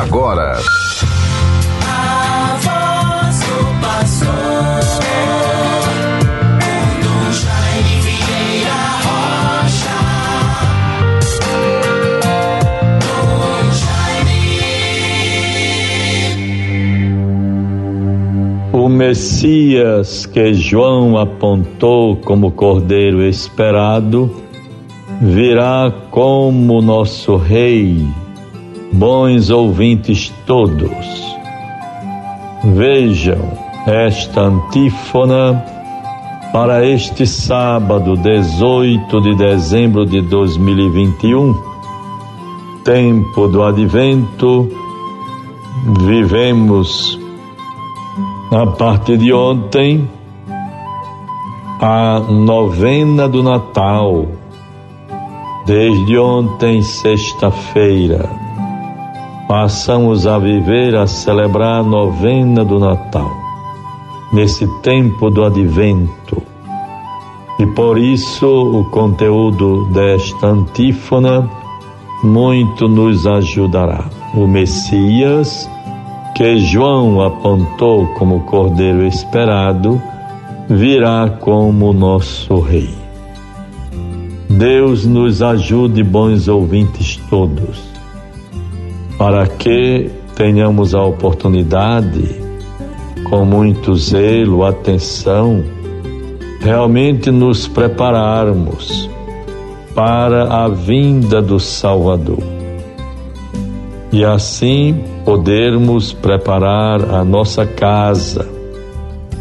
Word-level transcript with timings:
agora. 0.00 0.58
O 18.72 18.88
Messias 18.88 20.26
que 20.26 20.54
João 20.54 21.16
apontou 21.16 22.16
como 22.16 22.50
cordeiro 22.50 23.22
esperado 23.22 24.42
virá 25.20 25.92
como 26.10 26.82
nosso 26.82 27.36
Rei 27.36 28.04
bons 28.94 29.50
ouvintes 29.50 30.32
todos, 30.46 31.36
vejam 32.62 33.40
esta 33.86 34.42
antífona 34.42 35.64
para 36.52 36.86
este 36.86 37.26
sábado, 37.26 38.16
18 38.16 39.20
de 39.20 39.34
dezembro 39.34 40.06
de 40.06 40.20
2021, 40.22 41.60
tempo 42.84 43.48
do 43.48 43.64
advento, 43.64 44.70
vivemos 46.06 47.18
a 48.52 48.64
partir 48.64 49.18
de 49.18 49.32
ontem 49.32 50.08
a 51.80 52.20
novena 52.20 53.28
do 53.28 53.42
Natal, 53.42 54.28
desde 55.66 56.16
ontem, 56.16 56.80
sexta-feira 56.80 58.43
passamos 59.48 60.26
a 60.26 60.38
viver, 60.38 60.96
a 60.96 61.06
celebrar 61.06 61.80
a 61.80 61.82
novena 61.82 62.64
do 62.64 62.78
Natal, 62.78 63.30
nesse 64.32 64.66
tempo 64.80 65.30
do 65.30 65.44
advento. 65.44 66.42
E 67.58 67.66
por 67.66 67.98
isso 67.98 68.46
o 68.46 68.84
conteúdo 68.90 69.86
desta 69.92 70.48
antífona 70.48 71.48
muito 72.22 72.88
nos 72.88 73.26
ajudará. 73.26 74.04
O 74.34 74.46
Messias, 74.46 75.70
que 76.34 76.58
João 76.58 77.20
apontou 77.20 78.06
como 78.14 78.40
cordeiro 78.40 79.06
esperado, 79.06 80.00
virá 80.68 81.30
como 81.40 81.92
nosso 81.92 82.58
Rei. 82.60 82.94
Deus 84.48 85.06
nos 85.06 85.42
ajude, 85.42 86.02
bons 86.02 86.48
ouvintes 86.48 87.20
todos 87.28 87.93
para 89.18 89.46
que 89.46 90.10
tenhamos 90.34 90.94
a 90.94 91.02
oportunidade, 91.02 92.40
com 93.24 93.44
muito 93.44 93.94
zelo, 93.94 94.64
atenção, 94.64 95.62
realmente 96.60 97.30
nos 97.30 97.68
prepararmos 97.68 99.08
para 99.94 100.64
a 100.64 100.68
vinda 100.68 101.40
do 101.40 101.60
Salvador. 101.60 102.42
E 104.10 104.24
assim 104.24 105.02
podermos 105.24 106.12
preparar 106.12 107.02
a 107.14 107.24
nossa 107.24 107.66
casa, 107.66 108.48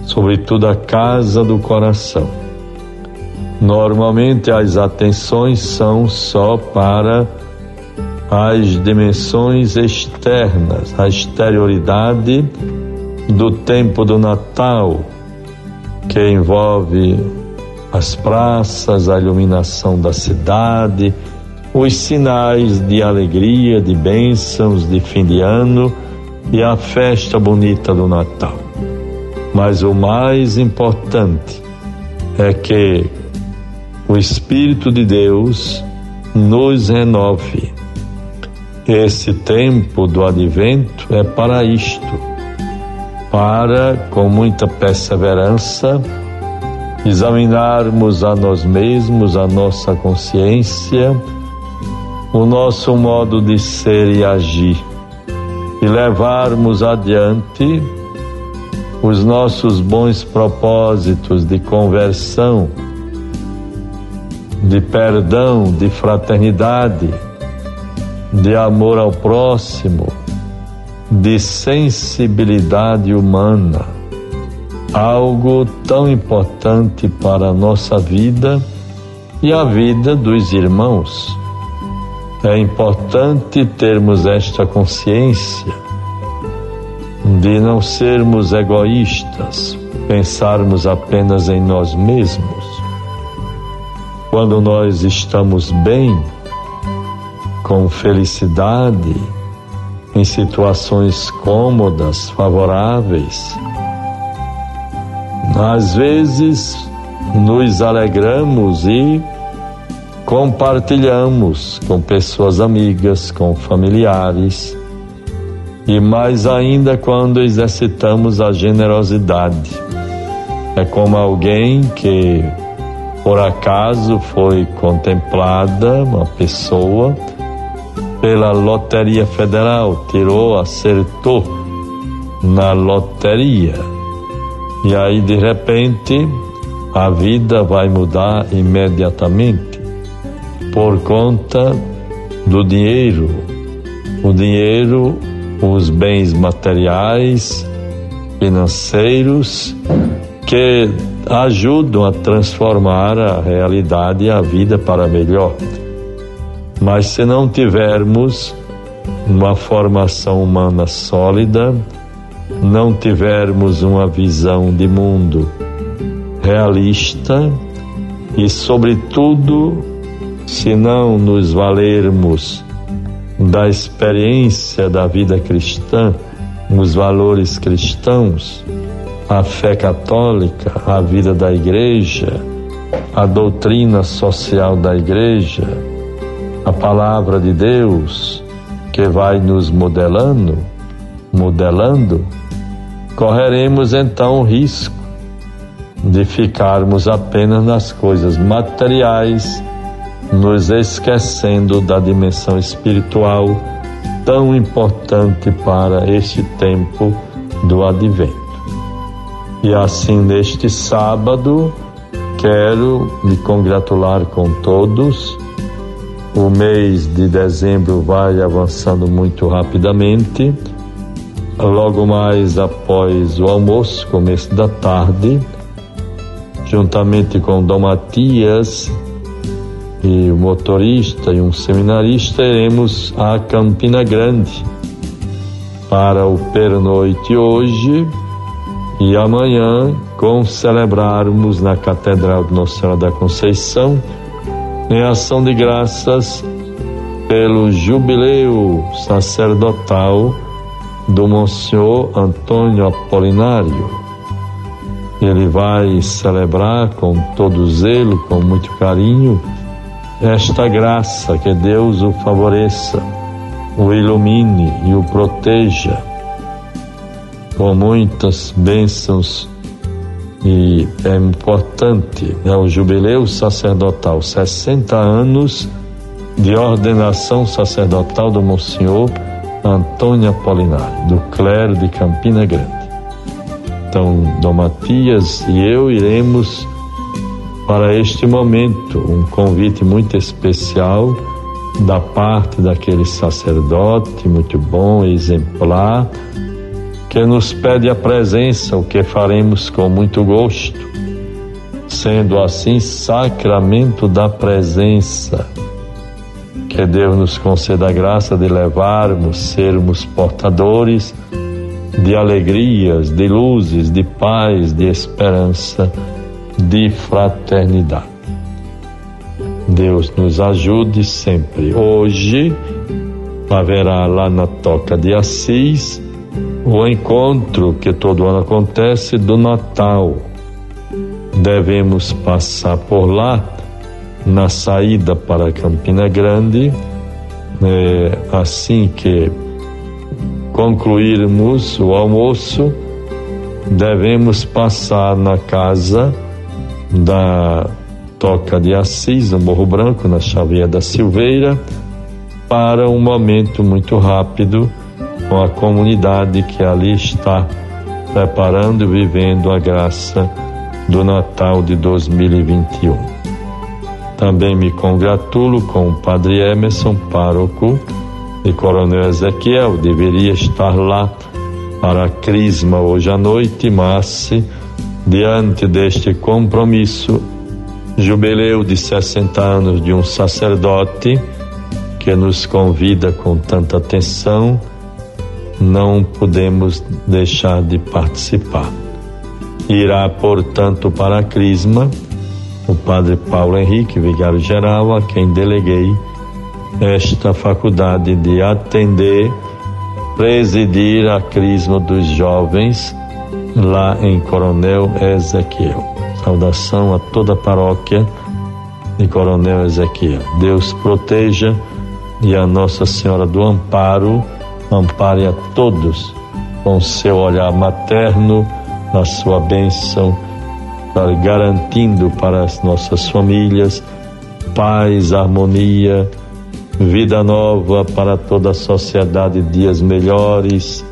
sobretudo 0.06 0.68
a 0.68 0.76
casa 0.76 1.44
do 1.44 1.60
coração. 1.60 2.30
Normalmente 3.62 4.52
as 4.52 4.78
atenções 4.78 5.60
são 5.60 6.08
só 6.08 6.58
para 6.58 7.28
as 8.30 8.82
dimensões 8.84 9.76
externas, 9.76 10.98
a 10.98 11.08
exterioridade 11.08 12.44
do 13.30 13.52
tempo 13.52 14.04
do 14.04 14.18
Natal, 14.18 15.02
que 16.10 16.30
envolve 16.30 17.20
as 17.92 18.16
praças, 18.16 19.08
a 19.08 19.20
iluminação 19.20 20.00
da 20.00 20.12
cidade, 20.12 21.14
os 21.74 21.96
sinais 21.96 22.80
de 22.88 23.02
alegria, 23.02 23.82
de 23.82 23.96
bênçãos 23.96 24.88
de 24.90 25.00
fim 25.00 25.26
de 25.26 25.42
ano 25.42 25.94
e 26.52 26.62
a 26.62 26.76
festa 26.76 27.40
bonita 27.40 27.94
do 27.94 28.08
Natal. 28.08 28.58
Mas 29.54 29.84
o 29.84 29.94
mais 29.94 30.58
importante 30.58 31.62
é 32.38 32.52
que 32.54 33.06
o 34.08 34.18
Espírito 34.18 34.92
de 34.92 35.06
Deus 35.06 35.84
nos 36.34 36.90
renove 36.90 37.72
esse 38.88 39.34
tempo 39.34 40.08
do 40.08 40.26
advento 40.26 41.08
é 41.16 41.24
para 41.24 41.64
isto, 41.64 42.02
para, 43.32 44.10
com 44.10 44.28
muita 44.28 44.68
perseverança, 44.68 46.02
examinarmos 47.06 48.24
a 48.24 48.36
nós 48.36 48.66
mesmos, 48.66 49.38
a 49.38 49.48
nossa 49.48 49.96
consciência, 49.96 51.16
o 52.34 52.46
nosso 52.46 52.96
modo 52.98 53.42
de 53.42 53.58
ser 53.58 54.16
e 54.16 54.26
agir, 54.26 54.78
e 55.82 55.88
levarmos 55.88 56.84
adiante 56.84 57.82
os 59.02 59.24
nossos 59.24 59.80
bons 59.80 60.26
propósitos 60.26 61.46
de 61.46 61.58
conversão, 61.58 62.70
de 64.62 64.82
perdão, 64.82 65.72
de 65.72 65.90
fraternidade 65.90 67.10
de 68.34 68.56
amor 68.56 68.98
ao 68.98 69.12
próximo, 69.12 70.08
de 71.12 71.40
sensibilidade 71.40 73.14
humana, 73.14 73.86
algo 74.92 75.66
tão 75.88 76.10
importante 76.10 77.08
para 77.08 77.50
a 77.50 77.54
nossa 77.54 78.00
vida 78.00 78.60
e 79.42 79.54
a 79.54 79.64
vida 79.64 80.16
dos 80.16 80.52
irmãos. 80.52 81.38
É 82.44 82.58
importante 82.58 83.66
termos 83.66 84.26
esta 84.26 84.66
consciência 84.66 85.72
de 87.40 87.60
não 87.60 87.82
sermos 87.82 88.52
egoístas, 88.52 89.78
pensarmos 90.08 90.88
apenas 90.88 91.50
em 91.50 91.62
nós 91.62 91.94
mesmos. 91.94 92.66
Quando 94.30 94.60
nós 94.60 95.04
estamos 95.04 95.72
bem, 95.72 96.12
com 97.64 97.90
felicidade, 97.90 99.16
em 100.14 100.24
situações 100.24 101.32
cômodas, 101.32 102.30
favoráveis. 102.30 103.58
Às 105.56 105.96
vezes 105.96 106.78
nos 107.34 107.82
alegramos 107.82 108.86
e 108.86 109.22
compartilhamos 110.26 111.80
com 111.88 112.00
pessoas 112.00 112.60
amigas, 112.60 113.32
com 113.32 113.56
familiares, 113.56 114.78
e 115.88 116.00
mais 116.00 116.46
ainda 116.46 116.98
quando 116.98 117.42
exercitamos 117.42 118.40
a 118.40 118.52
generosidade. 118.52 119.72
É 120.76 120.86
como 120.86 121.18
alguém 121.18 121.84
que 121.96 122.44
por 123.24 123.40
acaso 123.40 124.20
foi 124.20 124.66
contemplada, 124.82 126.04
uma 126.04 126.26
pessoa, 126.26 127.16
pela 128.24 128.54
Loteria 128.54 129.26
Federal, 129.26 130.06
tirou, 130.10 130.58
acertou 130.58 131.44
na 132.42 132.72
loteria. 132.72 133.76
E 134.86 134.96
aí 134.96 135.20
de 135.20 135.36
repente 135.36 136.26
a 136.96 137.10
vida 137.10 137.64
vai 137.64 137.90
mudar 137.90 138.46
imediatamente 138.54 139.78
por 140.72 141.02
conta 141.02 141.76
do 142.48 142.64
dinheiro. 142.64 143.30
O 144.24 144.32
dinheiro, 144.32 145.20
os 145.62 145.90
bens 145.90 146.32
materiais, 146.32 147.70
financeiros 148.40 149.76
que 150.48 150.90
ajudam 151.30 152.06
a 152.06 152.14
transformar 152.14 153.20
a 153.20 153.42
realidade 153.42 154.24
e 154.24 154.30
a 154.30 154.40
vida 154.40 154.78
para 154.78 155.10
melhor. 155.10 155.58
Mas 156.84 157.08
se 157.08 157.24
não 157.24 157.48
tivermos 157.48 158.54
uma 159.26 159.56
formação 159.56 160.44
humana 160.44 160.86
sólida, 160.86 161.74
não 162.62 162.94
tivermos 162.94 163.84
uma 163.84 164.06
visão 164.06 164.70
de 164.70 164.86
mundo 164.86 165.50
realista 166.42 167.50
e, 168.38 168.50
sobretudo, 168.50 169.78
se 170.46 170.76
não 170.76 171.18
nos 171.18 171.54
valermos 171.54 172.62
da 173.40 173.70
experiência 173.70 174.90
da 174.90 175.08
vida 175.08 175.40
cristã, 175.40 176.14
os 176.70 176.94
valores 176.94 177.58
cristãos, 177.58 178.62
a 179.30 179.42
fé 179.42 179.74
católica, 179.74 180.82
a 180.86 181.00
vida 181.00 181.34
da 181.34 181.54
igreja, 181.54 182.42
a 183.16 183.26
doutrina 183.26 184.04
social 184.04 184.76
da 184.76 184.94
igreja, 184.98 185.93
a 186.66 186.72
palavra 186.72 187.40
de 187.40 187.54
Deus, 187.54 188.44
que 188.92 189.08
vai 189.08 189.40
nos 189.40 189.70
modelando, 189.70 190.58
modelando, 191.32 192.26
correremos 193.16 193.94
então 193.94 194.42
o 194.42 194.44
risco 194.44 194.96
de 196.04 196.26
ficarmos 196.26 197.08
apenas 197.08 197.64
nas 197.64 197.92
coisas 197.92 198.38
materiais, 198.38 199.64
nos 200.32 200.70
esquecendo 200.70 201.80
da 201.82 202.00
dimensão 202.00 202.58
espiritual 202.58 203.48
tão 204.26 204.56
importante 204.56 205.52
para 205.64 206.10
este 206.10 206.44
tempo 206.58 207.14
do 207.66 207.84
advento. 207.84 208.44
E 209.64 209.74
assim, 209.74 210.20
neste 210.22 210.70
sábado, 210.70 211.74
quero 212.38 213.20
me 213.24 213.38
congratular 213.38 214.26
com 214.26 214.62
todos. 214.62 215.38
O 216.36 216.50
mês 216.50 217.06
de 217.14 217.28
dezembro 217.28 218.02
vai 218.02 218.42
avançando 218.42 219.08
muito 219.08 219.48
rapidamente. 219.48 220.54
Logo 221.60 222.08
mais 222.08 222.58
após 222.58 223.40
o 223.40 223.46
almoço, 223.46 224.08
começo 224.08 224.54
da 224.56 224.68
tarde, 224.68 225.40
juntamente 226.66 227.40
com 227.40 227.64
Dom 227.64 227.82
Matias 227.82 228.92
e 230.04 230.32
o 230.32 230.36
motorista 230.36 231.32
e 231.32 231.40
um 231.40 231.54
seminarista, 231.54 232.42
iremos 232.42 233.14
a 233.16 233.38
Campina 233.38 234.04
Grande 234.04 234.66
para 235.88 236.26
o 236.26 236.40
pernoite 236.52 237.38
hoje 237.38 238.08
e 239.00 239.16
amanhã, 239.16 239.96
com 240.18 240.44
celebrarmos 240.44 241.62
na 241.62 241.78
Catedral 241.78 242.46
de 242.46 242.54
Nossa 242.54 242.80
Senhora 242.80 242.98
da 242.98 243.12
Conceição, 243.12 244.02
em 244.94 245.02
ação 245.02 245.44
de 245.44 245.56
graças 245.56 246.46
pelo 247.28 247.72
jubileu 247.72 248.86
sacerdotal 249.08 250.36
do 251.08 251.28
Monsenhor 251.28 252.12
Antônio 252.16 252.86
Apolinário. 252.86 253.90
Ele 255.20 255.48
vai 255.48 256.00
celebrar 256.00 256.90
com 256.90 257.20
todo 257.36 257.68
zelo, 257.72 258.20
com 258.28 258.40
muito 258.40 258.72
carinho, 258.78 259.42
esta 260.22 260.68
graça, 260.68 261.40
que 261.40 261.56
Deus 261.56 262.04
o 262.04 262.12
favoreça, 262.12 263.02
o 263.76 263.92
ilumine 263.92 264.72
e 264.86 264.94
o 264.94 265.02
proteja. 265.02 266.04
Com 267.58 267.74
muitas 267.74 268.54
bênçãos 268.56 269.50
e 270.46 270.88
é 271.06 271.16
importante, 271.16 272.36
é 272.44 272.56
o 272.56 272.68
jubileu 272.68 273.26
sacerdotal, 273.26 274.22
60 274.22 274.96
anos 274.96 275.70
de 276.38 276.56
ordenação 276.56 277.46
sacerdotal 277.46 278.30
do 278.30 278.42
Monsenhor 278.42 279.10
Antônio 279.64 280.32
Apolinário, 280.32 281.08
do 281.08 281.18
clero 281.32 281.78
de 281.78 281.88
Campina 281.88 282.46
Grande. 282.46 282.84
Então, 283.88 284.40
Dom 284.42 284.54
Matias 284.54 285.46
e 285.48 285.60
eu 285.60 285.90
iremos 285.90 286.68
para 287.66 287.98
este 287.98 288.26
momento 288.26 289.00
um 289.00 289.24
convite 289.24 289.86
muito 289.86 290.18
especial 290.18 291.16
da 291.82 292.00
parte 292.00 292.62
daquele 292.62 293.06
sacerdote 293.06 294.28
muito 294.28 294.58
bom, 294.58 295.06
exemplar, 295.06 296.10
que 297.14 297.24
nos 297.28 297.54
pede 297.54 297.88
a 297.88 297.94
presença, 297.94 298.76
o 298.76 298.84
que 298.84 299.04
faremos 299.04 299.70
com 299.70 299.88
muito 299.88 300.24
gosto, 300.24 300.80
sendo 301.88 302.40
assim 302.40 302.80
sacramento 302.80 304.08
da 304.08 304.28
presença. 304.28 305.48
Que 306.68 306.88
Deus 306.88 307.16
nos 307.16 307.38
conceda 307.38 307.88
a 307.88 307.92
graça 307.92 308.36
de 308.36 308.48
levarmos, 308.48 309.38
sermos 309.38 310.04
portadores 310.04 311.14
de 312.04 312.16
alegrias, 312.16 313.12
de 313.12 313.28
luzes, 313.28 313.92
de 313.92 314.04
paz, 314.04 314.74
de 314.74 314.86
esperança, 314.86 315.94
de 316.58 316.90
fraternidade. 316.90 318.08
Deus 319.68 320.12
nos 320.18 320.40
ajude 320.40 321.04
sempre. 321.04 321.76
Hoje 321.76 322.52
haverá 323.52 324.08
lá 324.08 324.32
na 324.32 324.48
Toca 324.48 324.98
de 324.98 325.14
Assis 325.14 326.03
o 326.66 326.88
encontro 326.88 327.74
que 327.74 327.92
todo 327.92 328.26
ano 328.26 328.40
acontece 328.40 329.18
do 329.18 329.38
Natal. 329.38 330.16
Devemos 331.42 332.14
passar 332.14 332.78
por 332.78 333.06
lá 333.06 333.44
na 334.26 334.48
saída 334.48 335.16
para 335.16 335.52
Campina 335.52 336.08
Grande, 336.08 336.72
é, 337.62 338.18
assim 338.32 338.90
que 338.96 339.30
concluirmos 340.54 341.80
o 341.80 341.94
almoço, 341.94 342.74
devemos 343.70 344.46
passar 344.46 345.18
na 345.18 345.38
casa 345.38 346.14
da 346.92 347.70
Toca 348.20 348.60
de 348.60 348.74
Assis, 348.74 349.32
no 349.32 349.40
Morro 349.40 349.66
Branco, 349.66 350.08
na 350.08 350.20
Xavier 350.20 350.68
da 350.68 350.80
Silveira, 350.80 351.60
para 352.48 352.90
um 352.90 353.00
momento 353.02 353.64
muito 353.64 353.98
rápido 353.98 354.72
com 355.34 355.42
a 355.42 355.50
comunidade 355.50 356.44
que 356.44 356.64
ali 356.64 356.94
está 356.94 357.48
preparando 358.14 358.84
e 358.84 358.88
vivendo 358.88 359.52
a 359.52 359.58
graça 359.58 360.30
do 360.88 361.04
Natal 361.04 361.64
de 361.64 361.76
2021. 361.76 362.96
Também 364.16 364.56
me 364.56 364.70
congratulo 364.70 365.64
com 365.64 365.90
o 365.90 365.96
Padre 365.96 366.40
Emerson, 366.40 366.94
pároco 367.10 367.80
e 368.46 368.54
Coronel 368.54 369.10
Ezequiel 369.10 369.76
deveria 369.78 370.34
estar 370.34 370.76
lá 370.76 371.12
para 371.82 372.06
a 372.06 372.10
Crisma 372.10 372.80
hoje 372.80 373.10
à 373.10 373.18
noite, 373.18 373.72
mas 373.72 374.32
diante 375.08 375.66
deste 375.66 376.14
compromisso, 376.14 377.20
jubileu 377.98 378.64
de 378.64 378.78
60 378.78 379.42
anos 379.42 379.84
de 379.84 379.92
um 379.92 380.04
sacerdote 380.04 381.20
que 382.00 382.16
nos 382.16 382.46
convida 382.46 383.12
com 383.12 383.36
tanta 383.36 383.78
atenção, 383.78 384.62
não 385.64 386.04
podemos 386.04 386.84
deixar 387.08 387.62
de 387.62 387.80
participar. 387.80 388.70
Irá, 389.70 390.08
portanto, 390.10 390.92
para 390.92 391.20
a 391.20 391.24
Crisma 391.24 391.90
o 392.68 392.76
padre 392.76 393.18
Paulo 393.18 393.58
Henrique, 393.58 394.00
vigário 394.00 394.40
geral, 394.40 394.96
a 394.96 395.02
quem 395.02 395.34
deleguei 395.34 395.94
esta 396.80 397.34
faculdade 397.34 398.16
de 398.16 398.42
atender, 398.42 399.32
presidir 400.16 401.10
a 401.10 401.22
Crisma 401.22 401.80
dos 401.80 402.06
Jovens 402.06 402.96
lá 403.56 403.98
em 404.02 404.20
Coronel 404.20 404.90
Ezequiel. 405.02 405.84
Saudação 406.24 406.96
a 406.96 407.00
toda 407.00 407.34
a 407.34 407.38
paróquia 407.38 408.06
de 408.98 409.08
Coronel 409.08 409.66
Ezequiel. 409.66 410.22
Deus 410.40 410.72
proteja 410.74 411.56
e 412.22 412.36
a 412.36 412.48
Nossa 412.48 412.86
Senhora 412.86 413.26
do 413.26 413.44
Amparo 413.44 414.24
ampare 414.76 415.26
a 415.26 415.34
todos 415.54 416.14
com 416.64 416.80
seu 416.80 417.18
olhar 417.18 417.52
materno, 417.52 418.46
na 418.94 419.06
sua 419.06 419.40
bênção, 419.40 420.18
garantindo 421.24 422.10
para 422.12 422.44
as 422.44 422.62
nossas 422.64 423.10
famílias 423.10 423.84
paz, 424.56 425.14
harmonia, 425.14 426.10
vida 426.80 427.24
nova 427.24 427.84
para 427.84 428.18
toda 428.18 428.52
a 428.52 428.54
sociedade, 428.54 429.42
dias 429.42 429.82
melhores. 429.82 430.86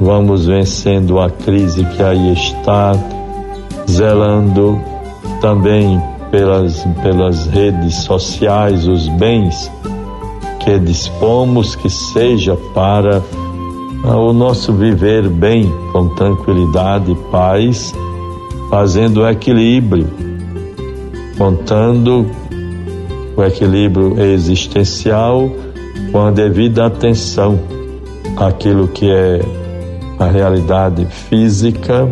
Vamos 0.00 0.46
vencendo 0.46 1.20
a 1.20 1.30
crise 1.30 1.84
que 1.84 2.02
aí 2.02 2.32
está, 2.32 2.92
zelando 3.88 4.78
também 5.40 6.00
pelas, 6.30 6.84
pelas 7.02 7.46
redes 7.46 7.94
sociais, 7.94 8.86
os 8.86 9.08
bens 9.08 9.70
que 10.66 10.80
dispomos 10.80 11.76
que 11.76 11.88
seja 11.88 12.56
para 12.74 13.22
o 14.02 14.32
nosso 14.32 14.72
viver 14.72 15.28
bem, 15.28 15.72
com 15.92 16.08
tranquilidade 16.08 17.12
e 17.12 17.14
paz, 17.30 17.94
fazendo 18.68 19.24
equilíbrio, 19.28 20.08
contando 21.38 22.26
o 23.36 23.44
equilíbrio 23.44 24.20
existencial 24.20 25.48
com 26.10 26.22
a 26.22 26.32
devida 26.32 26.86
atenção 26.86 27.60
àquilo 28.36 28.88
que 28.88 29.08
é 29.08 29.40
a 30.18 30.26
realidade 30.26 31.06
física, 31.06 32.10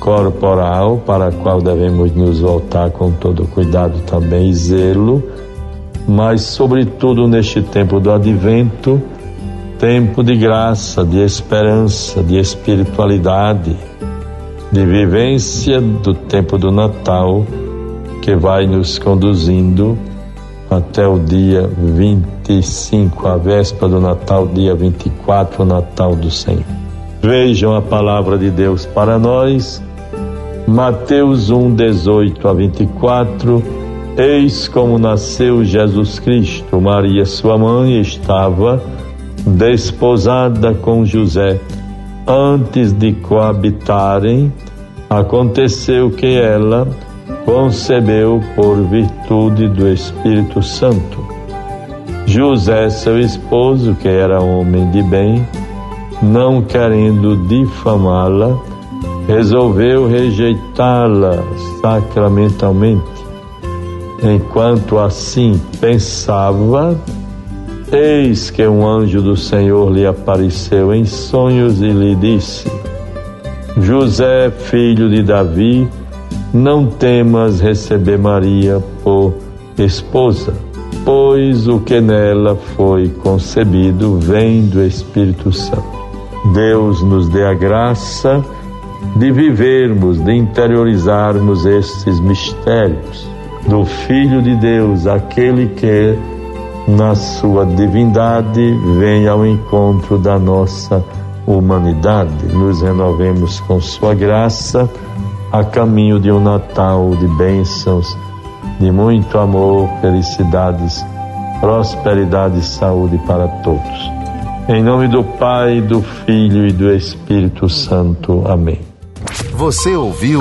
corporal, 0.00 1.00
para 1.06 1.28
a 1.28 1.32
qual 1.32 1.62
devemos 1.62 2.12
nos 2.12 2.40
voltar 2.40 2.90
com 2.90 3.12
todo 3.12 3.46
cuidado 3.46 4.00
também 4.04 4.50
e 4.50 4.54
zelo, 4.54 5.22
mas, 6.06 6.42
sobretudo, 6.42 7.26
neste 7.26 7.62
tempo 7.62 7.98
do 7.98 8.12
advento, 8.12 9.00
tempo 9.78 10.22
de 10.22 10.36
graça, 10.36 11.04
de 11.04 11.18
esperança, 11.18 12.22
de 12.22 12.38
espiritualidade, 12.38 13.76
de 14.70 14.84
vivência 14.84 15.80
do 15.80 16.14
tempo 16.14 16.58
do 16.58 16.70
Natal, 16.70 17.46
que 18.22 18.34
vai 18.34 18.66
nos 18.66 18.98
conduzindo 18.98 19.98
até 20.70 21.06
o 21.06 21.18
dia 21.18 21.70
25, 21.78 23.28
a 23.28 23.36
véspera 23.36 23.88
do 23.88 24.00
Natal, 24.00 24.46
dia 24.46 24.74
24, 24.74 25.62
o 25.62 25.66
Natal 25.66 26.16
do 26.16 26.30
Senhor. 26.30 26.64
Vejam 27.22 27.74
a 27.74 27.80
palavra 27.80 28.36
de 28.36 28.50
Deus 28.50 28.84
para 28.84 29.18
nós. 29.18 29.82
Mateus 30.66 31.50
1, 31.50 31.74
18 31.74 32.48
a 32.48 32.52
24. 32.52 33.83
Eis 34.16 34.68
como 34.68 34.96
nasceu 34.96 35.64
Jesus 35.64 36.20
Cristo. 36.20 36.80
Maria, 36.80 37.26
sua 37.26 37.58
mãe, 37.58 38.00
estava 38.00 38.80
desposada 39.44 40.72
com 40.72 41.04
José. 41.04 41.60
Antes 42.24 42.92
de 42.92 43.12
coabitarem, 43.12 44.52
aconteceu 45.10 46.12
que 46.12 46.38
ela 46.38 46.86
concebeu 47.44 48.40
por 48.54 48.76
virtude 48.84 49.68
do 49.68 49.88
Espírito 49.88 50.62
Santo. 50.62 51.18
José, 52.24 52.88
seu 52.90 53.18
esposo, 53.18 53.96
que 53.96 54.08
era 54.08 54.40
homem 54.40 54.90
de 54.92 55.02
bem, 55.02 55.46
não 56.22 56.62
querendo 56.62 57.36
difamá-la, 57.48 58.56
resolveu 59.26 60.08
rejeitá-la 60.08 61.42
sacramentalmente. 61.82 63.13
Enquanto 64.24 64.98
assim 64.98 65.60
pensava, 65.78 66.98
eis 67.92 68.48
que 68.48 68.66
um 68.66 68.86
anjo 68.86 69.20
do 69.20 69.36
Senhor 69.36 69.92
lhe 69.92 70.06
apareceu 70.06 70.94
em 70.94 71.04
sonhos 71.04 71.82
e 71.82 71.90
lhe 71.90 72.14
disse: 72.14 72.66
José, 73.76 74.50
filho 74.50 75.10
de 75.10 75.22
Davi, 75.22 75.86
não 76.54 76.86
temas 76.86 77.60
receber 77.60 78.18
Maria 78.18 78.82
por 79.02 79.34
esposa, 79.76 80.54
pois 81.04 81.68
o 81.68 81.80
que 81.80 82.00
nela 82.00 82.56
foi 82.56 83.10
concebido 83.22 84.18
vem 84.18 84.64
do 84.64 84.82
Espírito 84.82 85.52
Santo. 85.52 85.84
Deus 86.54 87.02
nos 87.02 87.28
dê 87.28 87.44
a 87.44 87.52
graça 87.52 88.42
de 89.16 89.30
vivermos, 89.30 90.18
de 90.18 90.32
interiorizarmos 90.32 91.66
estes 91.66 92.18
mistérios 92.20 93.33
do 93.66 93.84
Filho 93.84 94.42
de 94.42 94.56
Deus, 94.56 95.06
aquele 95.06 95.68
que, 95.68 96.18
na 96.86 97.14
sua 97.14 97.64
divindade, 97.64 98.74
vem 98.98 99.26
ao 99.26 99.46
encontro 99.46 100.18
da 100.18 100.38
nossa 100.38 101.04
humanidade. 101.46 102.46
Nos 102.52 102.82
renovemos 102.82 103.60
com 103.60 103.80
Sua 103.80 104.14
graça 104.14 104.88
a 105.52 105.64
caminho 105.64 106.18
de 106.18 106.30
um 106.30 106.40
Natal 106.40 107.10
de 107.16 107.28
bênçãos, 107.36 108.16
de 108.80 108.90
muito 108.90 109.38
amor, 109.38 109.88
felicidades, 110.00 111.04
prosperidade 111.60 112.58
e 112.58 112.62
saúde 112.62 113.18
para 113.26 113.46
todos. 113.62 114.12
Em 114.68 114.82
nome 114.82 115.08
do 115.08 115.22
Pai, 115.22 115.80
do 115.80 116.02
Filho 116.02 116.66
e 116.66 116.72
do 116.72 116.92
Espírito 116.92 117.68
Santo. 117.68 118.42
Amém. 118.46 118.80
Você 119.52 119.94
ouviu 119.94 120.40